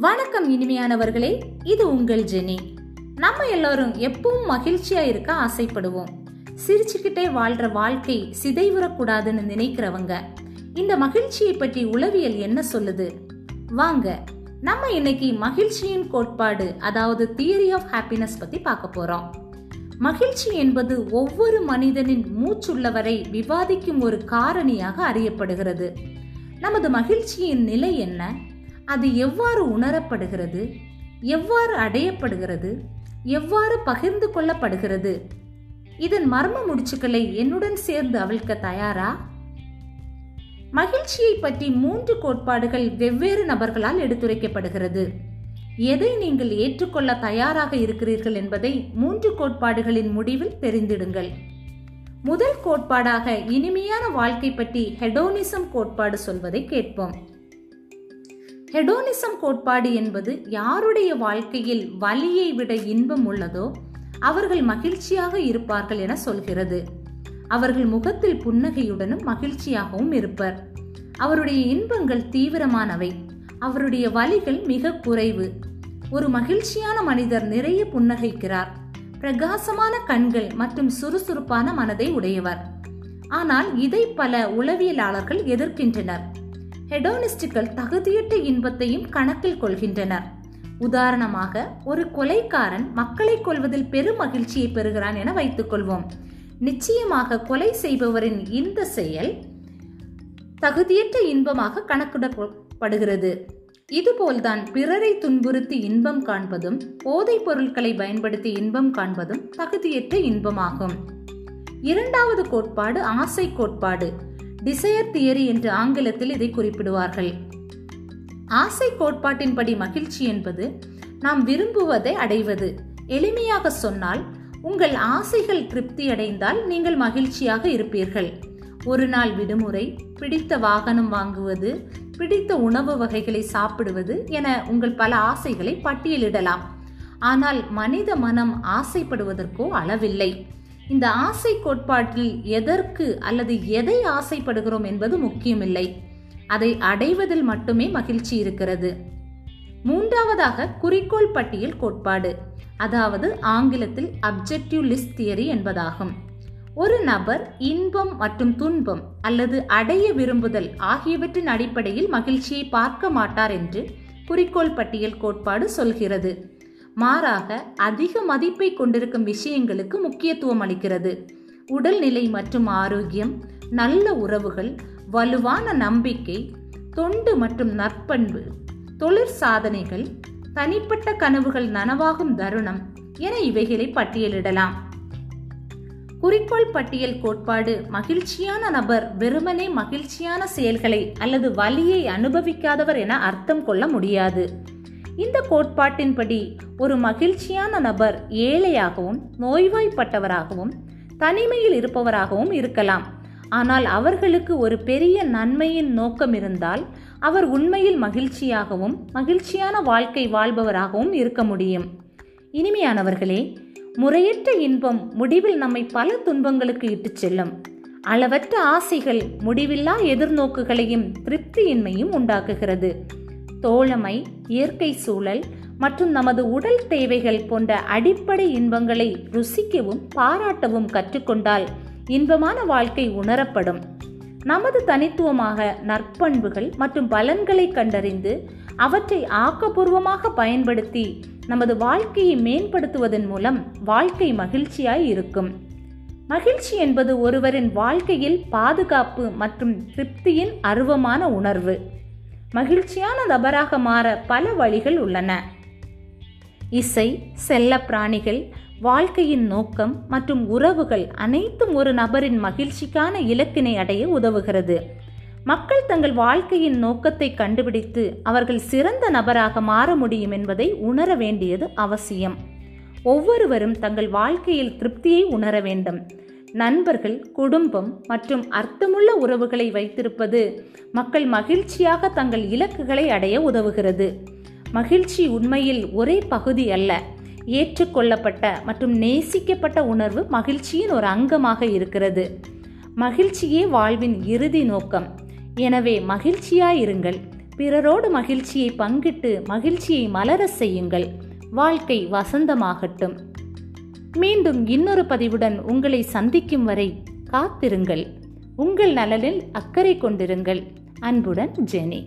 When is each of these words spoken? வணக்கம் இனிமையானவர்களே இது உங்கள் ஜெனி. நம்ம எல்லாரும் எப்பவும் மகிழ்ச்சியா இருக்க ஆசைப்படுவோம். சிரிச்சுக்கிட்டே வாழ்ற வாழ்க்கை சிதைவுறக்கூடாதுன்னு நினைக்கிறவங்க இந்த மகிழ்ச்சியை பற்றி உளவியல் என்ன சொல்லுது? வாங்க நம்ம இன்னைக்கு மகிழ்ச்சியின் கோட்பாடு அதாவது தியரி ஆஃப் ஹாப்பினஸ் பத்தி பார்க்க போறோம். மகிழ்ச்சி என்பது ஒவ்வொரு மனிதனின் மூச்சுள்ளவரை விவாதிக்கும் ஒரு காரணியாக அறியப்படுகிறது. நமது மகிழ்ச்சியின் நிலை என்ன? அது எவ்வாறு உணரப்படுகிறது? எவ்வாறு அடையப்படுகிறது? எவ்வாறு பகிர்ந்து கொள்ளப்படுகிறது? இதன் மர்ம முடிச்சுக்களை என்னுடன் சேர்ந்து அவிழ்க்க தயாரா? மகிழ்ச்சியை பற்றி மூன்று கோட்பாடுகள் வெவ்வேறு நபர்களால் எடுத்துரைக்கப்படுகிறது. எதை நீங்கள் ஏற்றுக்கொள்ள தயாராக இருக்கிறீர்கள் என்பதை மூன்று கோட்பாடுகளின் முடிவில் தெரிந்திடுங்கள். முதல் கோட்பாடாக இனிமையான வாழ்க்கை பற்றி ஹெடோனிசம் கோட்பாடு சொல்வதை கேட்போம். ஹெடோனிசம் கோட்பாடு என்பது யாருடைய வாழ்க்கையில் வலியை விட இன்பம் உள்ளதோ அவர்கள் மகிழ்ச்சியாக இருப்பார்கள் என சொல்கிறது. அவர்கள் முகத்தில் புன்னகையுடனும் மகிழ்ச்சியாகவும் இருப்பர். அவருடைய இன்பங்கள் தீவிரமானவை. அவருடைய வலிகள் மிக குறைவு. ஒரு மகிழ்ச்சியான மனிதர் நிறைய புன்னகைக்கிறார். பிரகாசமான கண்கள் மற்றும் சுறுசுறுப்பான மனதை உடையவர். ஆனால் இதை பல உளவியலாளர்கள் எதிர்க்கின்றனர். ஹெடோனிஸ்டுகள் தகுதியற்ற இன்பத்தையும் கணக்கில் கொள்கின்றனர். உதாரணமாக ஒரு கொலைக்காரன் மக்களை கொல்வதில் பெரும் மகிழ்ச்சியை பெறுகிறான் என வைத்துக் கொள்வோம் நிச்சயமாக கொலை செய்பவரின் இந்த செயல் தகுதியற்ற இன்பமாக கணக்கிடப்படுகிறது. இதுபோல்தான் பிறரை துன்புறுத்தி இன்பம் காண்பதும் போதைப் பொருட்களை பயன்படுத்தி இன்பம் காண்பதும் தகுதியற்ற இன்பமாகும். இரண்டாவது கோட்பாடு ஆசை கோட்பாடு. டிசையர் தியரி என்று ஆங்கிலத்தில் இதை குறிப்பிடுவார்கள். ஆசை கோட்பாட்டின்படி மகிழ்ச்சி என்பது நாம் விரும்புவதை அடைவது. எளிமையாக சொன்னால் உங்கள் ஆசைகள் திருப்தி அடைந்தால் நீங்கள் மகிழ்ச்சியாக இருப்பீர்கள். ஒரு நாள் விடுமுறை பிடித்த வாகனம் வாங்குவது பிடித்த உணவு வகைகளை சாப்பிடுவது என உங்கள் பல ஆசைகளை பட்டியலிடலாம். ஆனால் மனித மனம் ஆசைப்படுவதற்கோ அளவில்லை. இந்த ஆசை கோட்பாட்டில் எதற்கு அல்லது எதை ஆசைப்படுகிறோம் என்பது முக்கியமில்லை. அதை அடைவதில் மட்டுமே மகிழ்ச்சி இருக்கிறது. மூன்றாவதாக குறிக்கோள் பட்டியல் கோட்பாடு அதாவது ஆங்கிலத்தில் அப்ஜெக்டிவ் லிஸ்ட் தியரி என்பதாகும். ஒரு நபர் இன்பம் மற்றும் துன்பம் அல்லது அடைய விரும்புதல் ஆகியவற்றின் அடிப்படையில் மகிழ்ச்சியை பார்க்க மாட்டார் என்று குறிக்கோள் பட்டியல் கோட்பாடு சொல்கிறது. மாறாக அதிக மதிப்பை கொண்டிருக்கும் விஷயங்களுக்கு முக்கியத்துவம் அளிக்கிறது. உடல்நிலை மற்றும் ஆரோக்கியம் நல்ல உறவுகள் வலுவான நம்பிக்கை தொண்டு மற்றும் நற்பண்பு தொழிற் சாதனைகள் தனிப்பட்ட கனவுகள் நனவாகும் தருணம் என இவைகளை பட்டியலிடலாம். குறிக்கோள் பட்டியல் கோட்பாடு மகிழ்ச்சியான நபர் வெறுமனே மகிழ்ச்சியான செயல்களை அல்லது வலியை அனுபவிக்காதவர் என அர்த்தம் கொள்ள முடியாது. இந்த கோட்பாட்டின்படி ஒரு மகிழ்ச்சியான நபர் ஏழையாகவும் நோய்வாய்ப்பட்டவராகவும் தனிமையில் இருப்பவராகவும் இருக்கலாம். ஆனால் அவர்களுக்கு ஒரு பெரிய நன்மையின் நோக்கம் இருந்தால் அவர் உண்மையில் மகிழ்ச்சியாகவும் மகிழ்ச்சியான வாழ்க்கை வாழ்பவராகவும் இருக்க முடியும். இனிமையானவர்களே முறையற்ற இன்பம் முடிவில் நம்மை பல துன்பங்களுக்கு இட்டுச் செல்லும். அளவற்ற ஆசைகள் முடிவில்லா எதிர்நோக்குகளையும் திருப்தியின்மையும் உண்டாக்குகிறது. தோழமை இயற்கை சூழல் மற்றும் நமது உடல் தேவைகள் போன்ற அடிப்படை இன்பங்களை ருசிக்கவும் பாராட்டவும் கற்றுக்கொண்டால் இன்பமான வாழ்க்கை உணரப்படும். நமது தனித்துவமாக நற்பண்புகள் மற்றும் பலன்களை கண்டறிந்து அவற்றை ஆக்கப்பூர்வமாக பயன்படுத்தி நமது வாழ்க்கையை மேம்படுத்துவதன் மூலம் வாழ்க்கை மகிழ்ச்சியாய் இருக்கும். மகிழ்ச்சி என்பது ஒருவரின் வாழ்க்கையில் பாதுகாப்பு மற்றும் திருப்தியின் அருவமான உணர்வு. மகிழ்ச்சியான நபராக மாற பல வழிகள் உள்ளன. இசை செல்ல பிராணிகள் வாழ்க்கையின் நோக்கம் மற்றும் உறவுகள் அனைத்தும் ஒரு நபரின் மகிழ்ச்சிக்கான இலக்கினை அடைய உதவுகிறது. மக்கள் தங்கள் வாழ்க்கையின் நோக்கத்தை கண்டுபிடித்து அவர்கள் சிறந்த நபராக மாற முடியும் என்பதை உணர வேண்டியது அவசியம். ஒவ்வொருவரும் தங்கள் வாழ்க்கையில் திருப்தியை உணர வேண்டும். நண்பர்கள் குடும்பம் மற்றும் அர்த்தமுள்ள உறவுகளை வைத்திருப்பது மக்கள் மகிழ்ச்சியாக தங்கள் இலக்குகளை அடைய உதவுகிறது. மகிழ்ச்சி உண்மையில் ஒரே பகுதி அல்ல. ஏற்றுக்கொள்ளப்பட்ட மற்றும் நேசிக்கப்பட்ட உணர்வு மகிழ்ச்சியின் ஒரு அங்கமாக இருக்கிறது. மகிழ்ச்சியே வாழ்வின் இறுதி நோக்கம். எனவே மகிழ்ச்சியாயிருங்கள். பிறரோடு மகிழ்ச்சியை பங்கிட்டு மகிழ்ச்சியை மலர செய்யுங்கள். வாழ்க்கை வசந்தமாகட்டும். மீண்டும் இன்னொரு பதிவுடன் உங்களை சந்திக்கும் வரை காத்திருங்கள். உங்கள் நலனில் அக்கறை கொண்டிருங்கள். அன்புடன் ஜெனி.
வணக்கம் 0.00 0.52
இனிமையானவர்களே 0.52 1.42
இது 1.64 1.90
உங்கள் 1.90 2.24
ஜெனி. 2.24 2.56
நம்ம 3.14 3.46
எல்லாரும் 3.46 3.92
எப்பவும் 3.92 4.48
மகிழ்ச்சியா 4.48 5.00
இருக்க 5.00 5.32
ஆசைப்படுவோம். 5.32 6.08
சிரிச்சுக்கிட்டே 6.66 7.30
வாழ்ற 7.30 7.72
வாழ்க்கை 7.72 8.34
சிதைவுறக்கூடாதுன்னு 8.42 9.42
நினைக்கிறவங்க 9.48 10.20
இந்த 10.74 10.96
மகிழ்ச்சியை 10.96 11.52
பற்றி 11.52 11.84
உளவியல் 11.84 12.34
என்ன 12.34 12.64
சொல்லுது? 12.72 13.10
வாங்க 13.66 14.24
நம்ம 14.60 14.90
இன்னைக்கு 14.90 15.32
மகிழ்ச்சியின் 15.32 16.08
கோட்பாடு 16.08 16.74
அதாவது 16.78 17.34
தியரி 17.36 17.70
ஆஃப் 17.70 17.88
ஹாப்பினஸ் 17.90 18.38
பத்தி 18.38 18.60
பார்க்க 18.60 19.04
போறோம். 19.04 19.30
மகிழ்ச்சி 19.98 20.56
என்பது 20.56 21.06
ஒவ்வொரு 21.10 21.60
மனிதனின் 21.60 22.26
மூச்சுள்ளவரை 22.44 23.24
விவாதிக்கும் 23.30 24.00
ஒரு 24.00 24.22
காரணியாக 24.26 24.94
அறியப்படுகிறது. 25.14 25.92
நமது 26.60 26.90
மகிழ்ச்சியின் 26.90 27.64
நிலை 27.64 27.98
என்ன? 27.98 28.34
அது 28.84 29.16
எவ்வாறு 29.16 29.78
உணரப்படுகிறது? 29.78 30.76
எவ்வாறு 31.20 31.76
அடையப்படுகிறது? 31.76 32.78
எவ்வாறு 33.24 33.78
பகிர்ந்து 33.78 34.30
கொள்ளப்படுகிறது? 34.34 35.20
இதன் 35.98 36.32
மர்ம 36.32 36.56
முடிச்சுக்களை 36.68 37.34
என்னுடன் 37.34 37.76
சேர்ந்து 37.76 38.18
அவிழ்க்க 38.18 38.60
தயாரா? 38.60 39.28
மகிழ்ச்சியை 40.70 41.34
பற்றி 41.34 41.70
மூன்று 41.70 42.18
கோட்பாடுகள் 42.18 42.90
வெவ்வேறு 42.90 43.44
நபர்களால் 43.44 44.00
எடுத்துரைக்கப்படுகிறது. 44.00 45.08
எதை 45.76 46.16
நீங்கள் 46.16 46.50
ஏற்றுக்கொள்ள 46.50 47.14
தயாராக 47.14 47.76
இருக்கிறீர்கள் 47.76 48.34
என்பதை 48.34 48.90
மூன்று 48.94 49.34
கோட்பாடுகளின் 49.34 50.12
முடிவில் 50.12 50.56
தெரிந்திடுங்கள். 50.60 51.30
முதல் 52.22 52.56
கோட்பாடாக 52.64 53.50
இனிமையான 53.50 54.08
வாழ்க்கை 54.08 54.52
பற்றி 54.52 54.96
ஹெடோனிசம் 55.00 55.70
கோட்பாடு 55.72 56.18
சொல்வதை 56.18 56.64
கேட்போம். 56.64 57.28
ஹெடோனிசம் 58.72 59.38
கோட்பாடு 59.40 59.94
என்பது 59.94 60.42
யாருடைய 60.44 61.14
வாழ்க்கையில் 61.14 61.96
வலியை 61.98 62.52
விட 62.52 62.74
இன்பம் 62.74 63.32
உள்ளதோ 63.32 63.72
அவர்கள் 64.18 64.62
மகிழ்ச்சியாக 64.62 65.40
இருப்பார்கள் 65.40 65.98
என 65.98 66.16
சொல்கிறது. 66.16 66.84
அவர்கள் 67.48 67.84
முகத்தில் 67.84 68.36
புன்னகையுடனும் 68.36 69.22
மகிழ்ச்சியாகவும் 69.22 70.12
இருப்பர். 70.12 70.66
அவருடைய 71.18 71.66
இன்பங்கள் 71.66 72.22
தீவிரமானவை. 72.22 73.10
அவருடைய 73.58 74.08
வலிகள் 74.08 74.64
மிக 74.64 74.92
குறைவு. 74.92 75.52
ஒரு 76.10 76.28
மகிழ்ச்சியான 76.28 77.02
மனிதர் 77.02 77.46
நிறைய 77.46 77.84
புன்னகைக்கிறார். 77.84 78.68
பிரகாசமான 79.20 79.98
கண்கள் 80.06 80.46
மற்றும் 80.54 80.88
சுறுசுறுப்பான 80.88 81.72
மனதை 81.72 82.10
உடையவர். 82.10 82.64
ஆனால் 83.28 83.78
இதை 83.78 84.06
பல 84.06 84.48
உளவியலாளர்கள் 84.48 85.44
எதிர்க்கின்றனர். 85.44 86.39
ஹெடோனிஸ்டுகள் 86.90 87.74
தகுதியற்ற 87.74 88.34
இன்பத்தையும் 88.34 89.08
கணக்கில் 89.08 89.62
கொள்கின்றனர். 89.62 90.22
உதாரணமாக 90.78 91.76
ஒரு 91.84 92.10
கொலைக்காரன் 92.10 92.92
மக்களை 92.92 93.40
கொல்வதில் 93.40 93.90
பெரும் 93.90 94.16
மகிழ்ச்சியை 94.16 94.68
பெறுகிறான் 94.68 95.14
என 95.14 95.32
வைத்துக் 95.32 95.72
கொள்வோம் 95.72 96.04
நிச்சயமாக 96.58 97.40
கொலை 97.40 97.74
செய்பவரின் 97.82 98.50
இந்த 98.50 98.84
செயல் 98.84 99.38
தகுதியற்ற 100.62 101.22
இன்பமாக 101.24 101.84
கணக்கிடப்படுகிறது. 101.88 103.48
இதுபோல்தான் 103.92 104.72
பிறரை 104.72 105.18
துன்புறுத்தி 105.18 105.78
இன்பம் 105.78 106.26
காண்பதும் 106.26 106.80
போதைப் 106.98 107.44
பொருட்களை 107.44 107.94
பயன்படுத்தி 107.94 108.52
இன்பம் 108.52 108.94
காண்பதும் 108.94 109.48
தகுதியற்ற 109.58 110.14
இன்பமாகும். 110.20 110.96
இரண்டாவது 111.80 112.48
கோட்பாடு 112.48 113.02
ஆசை 113.02 113.52
கோட்பாடு. 113.52 114.28
டிசையர் 114.64 115.12
தியரி 115.12 115.44
என்று 115.46 115.70
ஆங்கிலத்தில் 115.70 116.30
இதை 116.30 116.48
குறிப்பிடுவார்கள். 116.56 117.30
ஆசை 118.46 118.88
கோட்பாட்டின்படி 118.98 119.76
மகிழ்ச்சி 119.76 120.24
என்பது 120.24 120.78
நாம் 121.20 121.46
விரும்புவதை 121.46 122.12
அடைவது. 122.12 122.68
எளிமையாக 123.06 123.66
சொன்னால் 123.66 124.22
உங்கள் 124.62 124.94
ஆசைகள் 124.94 125.66
திருப்தி 125.66 126.10
அடைந்தால் 126.10 126.66
நீங்கள் 126.66 126.96
மகிழ்ச்சியாக 126.96 127.68
இருப்பீர்கள். 127.68 128.30
ஒரு 128.84 129.08
நாள் 129.08 129.32
விடுமுறை 129.34 129.84
பிடித்த 130.16 130.56
வாகனம் 130.56 131.12
வாங்குவது 131.12 131.70
பிடித்த 132.18 132.56
உணவு 132.56 132.96
வகைகளை 132.96 133.42
சாப்பிடுவது 133.42 134.24
என 134.26 134.64
உங்கள் 134.68 134.94
பல 134.94 135.16
ஆசைகளை 135.16 135.80
பட்டியலிடலாம். 135.84 136.64
ஆனால் 137.18 137.70
மனித 137.70 138.16
மனம் 138.16 138.64
ஆசைப்படுவதற்கோ 138.76 139.68
அளவில்லை. 139.80 140.46
இந்த 140.92 141.10
ஆசை 141.10 141.58
கோட்பாட்டில் 141.62 142.42
எதற்கு 142.42 143.20
அல்லது 143.20 143.68
எதை 143.68 143.96
ஆசைப்படுகிறோம் 144.04 144.86
என்பது 144.86 145.18
முக்கியமில்லை. 145.18 146.02
அதை 146.46 146.76
அடைவதில் 146.80 147.42
மட்டுமே 147.42 147.88
மகிழ்ச்சி 147.88 148.36
இருக்கிறது. 148.36 148.90
மூன்றாவதாக 149.82 150.68
குறிக்கோள் 150.80 151.30
பட்டியல் 151.30 151.76
கோட்பாடு 151.76 152.36
அதாவது 152.76 153.40
ஆங்கிலத்தில் 153.40 154.10
அப்ஜெக்டிவ் 154.26 154.84
லிஸ்ட் 154.90 155.14
தியரி 155.16 155.46
என்பதாகும். 155.56 156.12
ஒரு 156.74 157.04
நபர் 157.04 157.54
இன்பம் 157.58 158.16
மற்றும் 158.16 158.56
துன்பம் 158.56 159.02
அல்லது 159.20 159.66
அடைய 159.66 160.12
விரும்புதல் 160.12 160.70
ஆகியவற்றின் 160.76 161.46
அடிப்படையில் 161.46 162.08
மகிழ்ச்சியை 162.08 162.64
பார்க்க 162.64 163.10
மாட்டார் 163.10 163.50
என்று 163.50 163.82
குறிக்கோள் 164.26 164.72
பட்டியல் 164.72 165.16
கோட்பாடு 165.16 165.68
சொல்கிறது. 165.70 166.58
மாறாக 167.00 167.64
அதிக 167.76 168.22
மதிப்பை 168.22 168.72
கொண்டிருக்கும் 168.72 169.26
விஷயங்களுக்கு 169.26 170.00
முக்கியத்துவம் 170.02 170.62
அளிக்கிறது. 170.62 171.12
உடல்நிலை 171.66 172.28
மற்றும் 172.28 172.66
ஆரோக்கியம் 172.66 173.32
நல்ல 173.70 174.14
உறவுகள் 174.14 174.74
வலுவான 175.10 175.72
நம்பிக்கை 175.72 176.38
தொண்டு 176.92 177.36
மற்றும் 177.36 177.72
நற்பண்பு 177.78 178.42
தொழிற் 178.98 179.36
சாதனைகள் 179.42 180.06
தனிப்பட்ட 180.54 181.14
கனவுகள் 181.14 181.68
நனவாகும் 181.70 182.34
தருணம் 182.34 182.80
என 183.18 183.38
இவைகளை 183.38 183.86
பட்டியலிடலாம். 183.86 184.74
குறிக்கோள் 186.20 186.70
பட்டியல் 186.72 187.20
கோட்பாடு 187.20 187.84
மகிழ்ச்சியான 187.88 188.70
நபர் 188.70 189.16
வெறுமனே 189.16 189.68
மகிழ்ச்சியான 189.68 190.46
செயல்களை 190.46 191.12
அல்லது 191.18 191.54
வலியை 191.54 192.06
அனுபவிக்காதவர் 192.06 192.98
என 192.98 193.18
அர்த்தம் 193.20 193.64
கொள்ள 193.64 193.86
முடியாது. 193.86 194.44
இந்த 195.20 195.38
கோட்பாட்டின்படி 195.50 196.38
ஒரு 196.78 196.96
மகிழ்ச்சியான 196.96 197.78
நபர் 197.78 198.26
ஏழையாகவும் 198.28 199.18
நோய்வாய்ப்பட்டவராகவும் 199.40 200.70
தனிமையில் 201.18 201.74
இருப்பவராகவும் 201.80 202.52
இருக்கலாம். 202.52 203.06
ஆனால் 203.48 203.84
அவர்களுக்கு 203.84 204.58
ஒரு 204.58 204.78
பெரிய 204.78 205.22
நன்மையின் 205.22 205.92
நோக்கம் 205.92 206.34
இருந்தால் 206.34 206.86
அவர் 207.18 207.44
உண்மையில் 207.44 208.02
மகிழ்ச்சியாகவும் 208.02 208.94
மகிழ்ச்சியான 209.12 209.80
வாழ்க்கை 209.80 210.32
வாழ்பவராகவும் 210.32 211.12
இருக்க 211.12 211.44
முடியும். 211.44 211.86
இனிமையானவர்களே 212.52 213.56
முறையற்ற 213.94 214.52
இன்பம் 214.52 215.12
முடிவில் 215.14 215.56
நம்மை 215.56 215.84
பல 215.84 216.16
துன்பங்களுக்கு 216.16 216.90
இட்டுச் 216.90 217.16
செல்லும். 217.16 217.60
அளவற்ற 218.02 218.58
ஆசைகள் 218.62 219.22
முடிவில்லா 219.46 219.96
எதிர்நோக்குகளையும் 220.14 221.12
திருப்தியின்மையும் 221.24 222.12
உண்டாக்குகிறது. 222.12 222.90
தோழமை 223.60 224.26
இயற்கை 224.46 224.92
சூழல் 224.92 225.42
மற்றும் 225.78 226.10
நமது 226.10 226.50
உடல் 226.50 226.80
தேவைகள் 226.88 227.44
போன்ற 227.48 227.76
அடிப்படை 227.76 228.52
இன்பங்களை 228.52 229.16
ருசிக்கவும் 229.30 230.00
பாராட்டவும் 230.16 230.86
கற்றுக்கொண்டால் 230.92 231.66
இன்பமான 232.06 232.64
வாழ்க்கை 232.64 233.08
உணரப்படும். 233.08 233.80
நமது 234.44 234.84
தனித்துவமாக 234.84 235.76
நற்பண்புகள் 235.86 236.76
மற்றும் 236.76 237.08
பலன்களை 237.08 237.68
கண்டறிந்து 237.68 238.50
அவற்றை 238.76 239.24
ஆக்கப்பூர்வமாக 239.24 240.28
பயன்படுத்தி 240.34 241.24
நமது 241.46 241.76
வாழ்க்கையை 241.76 242.36
மேம்படுத்துவதன் 242.36 243.26
மூலம் 243.26 243.64
வாழ்க்கை 243.84 244.32
மகிழ்ச்சியாய் 244.32 245.04
இருக்கும். 245.04 245.50
மகிழ்ச்சி 246.28 246.76
என்பது 246.76 247.20
ஒருவரின் 247.20 247.72
வாழ்க்கையில் 247.72 248.44
பாதுகாப்பு 248.50 249.30
மற்றும் 249.30 249.76
திருப்தியின் 249.96 250.52
அருவமான 250.60 251.28
உணர்வு. 251.28 251.98
மகிழ்ச்சியான 252.52 253.24
நபராக 253.26 253.78
மாற 253.78 254.24
பல 254.26 254.52
வழிகள் 254.52 254.98
உள்ளன. 254.98 255.42
இசை 256.70 257.30
செல்ல 257.32 257.80
பிராணிகள் 257.80 258.48
வாழ்க்கையின் 258.80 259.46
நோக்கம் 259.46 260.04
மற்றும் 260.08 260.48
உறவுகள் 260.48 261.06
அனைத்தும் 261.14 261.74
ஒரு 261.74 261.92
நபரின் 261.92 262.44
மகிழ்ச்சிக்கான 262.44 263.14
இலக்கினை 263.18 263.76
அடைய 263.76 264.08
உதவுகிறது. 264.08 264.78
மக்கள் 265.44 265.84
தங்கள் 265.86 266.12
வாழ்க்கையின் 266.12 266.78
நோக்கத்தை 266.78 267.34
கண்டுபிடித்து 267.34 268.20
அவர்கள் 268.22 268.58
சிறந்த 268.58 269.10
நபராக 269.10 269.60
மாற 269.60 269.96
முடியும் 269.96 270.30
என்பதை 270.30 270.72
உணர 270.72 271.14
வேண்டியது 271.14 271.68
அவசியம். 271.74 272.36
ஒவ்வொருவரும் 273.02 273.78
தங்கள் 273.78 274.08
வாழ்க்கையில் 274.08 274.76
திருப்தியை 274.78 275.22
உணர 275.22 275.60
வேண்டும். 275.60 276.10
நண்பர்கள் 276.52 277.30
குடும்பம் 277.32 278.04
மற்றும் 278.06 278.50
அர்த்தமுள்ள 278.50 279.14
உறவுகளை 279.14 279.70
வைத்திருப்பது 279.70 280.68
மக்கள் 280.92 281.26
மகிழ்ச்சியாக 281.26 282.08
தங்கள் 282.08 282.42
இலக்குகளை 282.42 283.10
அடைய 283.10 283.40
உதவுகிறது. 283.40 284.14
மகிழ்ச்சி 284.72 285.26
உண்மையில் 285.26 285.90
ஒரே 285.92 286.18
பகுதி 286.18 286.70
அல்ல. 286.70 287.02
ஏற்றுக்கொள்ளப்பட்ட 287.46 288.60
மற்றும் 288.64 289.02
நேசிக்கப்பட்ட 289.02 289.80
உணர்வு 289.80 290.26
மகிழ்ச்சியின் 290.28 290.90
ஒரு 290.90 291.06
அங்கமாக 291.06 291.72
இருக்கிறது. 291.72 292.40
மகிழ்ச்சியே 292.96 293.68
வாழ்வின் 293.68 294.24
இறுதி 294.24 294.64
நோக்கம். 294.64 295.18
எனவே 295.54 295.98
மகிழ்ச்சியாயிருங்கள். 295.98 297.16
பிறரோடு 297.56 298.10
மகிழ்ச்சியை 298.10 298.72
பங்கிட்டு 298.78 299.44
மகிழ்ச்சியை 299.44 300.08
மலர 300.08 300.46
செய்யுங்கள். 300.46 301.06
வாழ்க்கை 301.50 302.08
வசந்தமாகட்டும். 302.10 303.16
மீண்டும் 304.16 304.66
இன்னொரு 304.66 305.02
பதிவுடன் 305.02 305.58
உங்களை 305.58 306.02
சந்திக்கும் 306.02 306.64
வரை 306.64 307.02
காத்திருங்கள். 307.24 308.06
உங்கள் 308.56 308.92
நலனில் 308.92 309.44
அக்கறை 309.52 309.98
கொண்டிருங்கள். 309.98 310.66
அன்புடன் 310.98 311.54
ஜெனி. 311.72 312.06